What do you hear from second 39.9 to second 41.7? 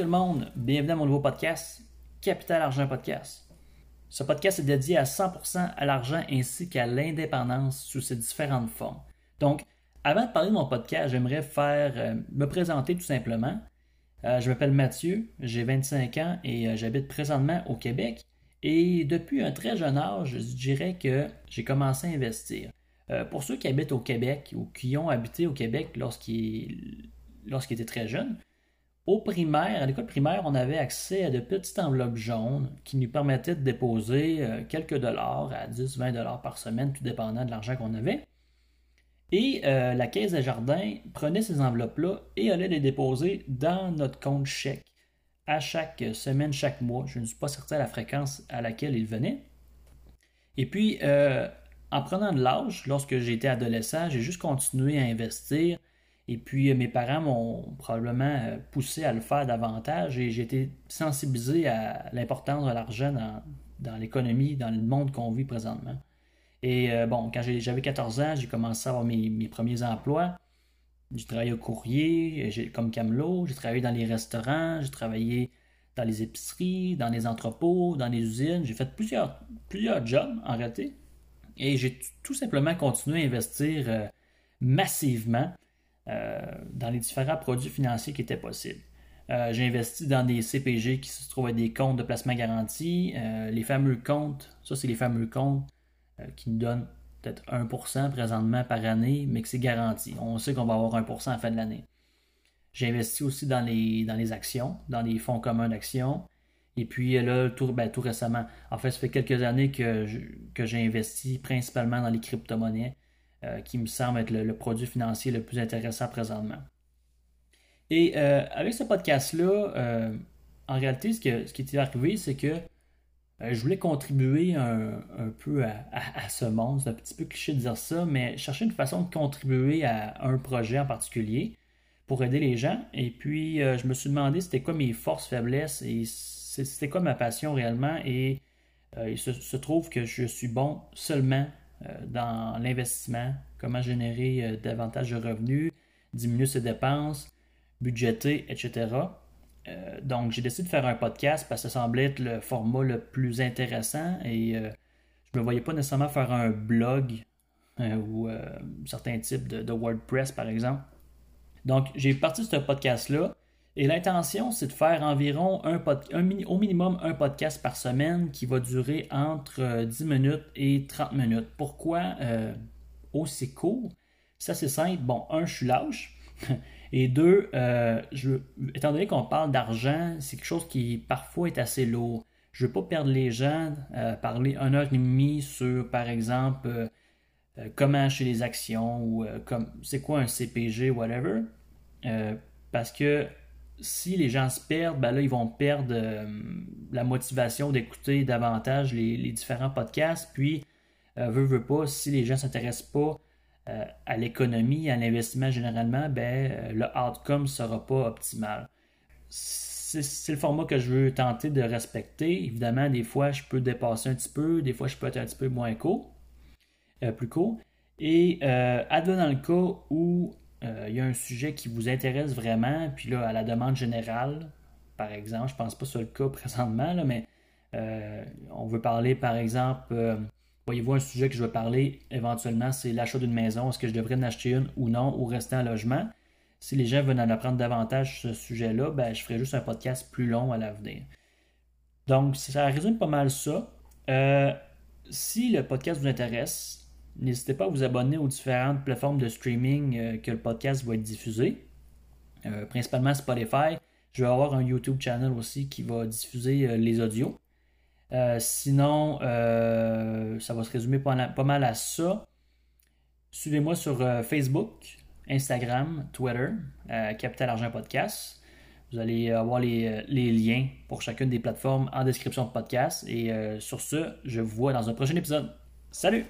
la caisse des jardins prenait ces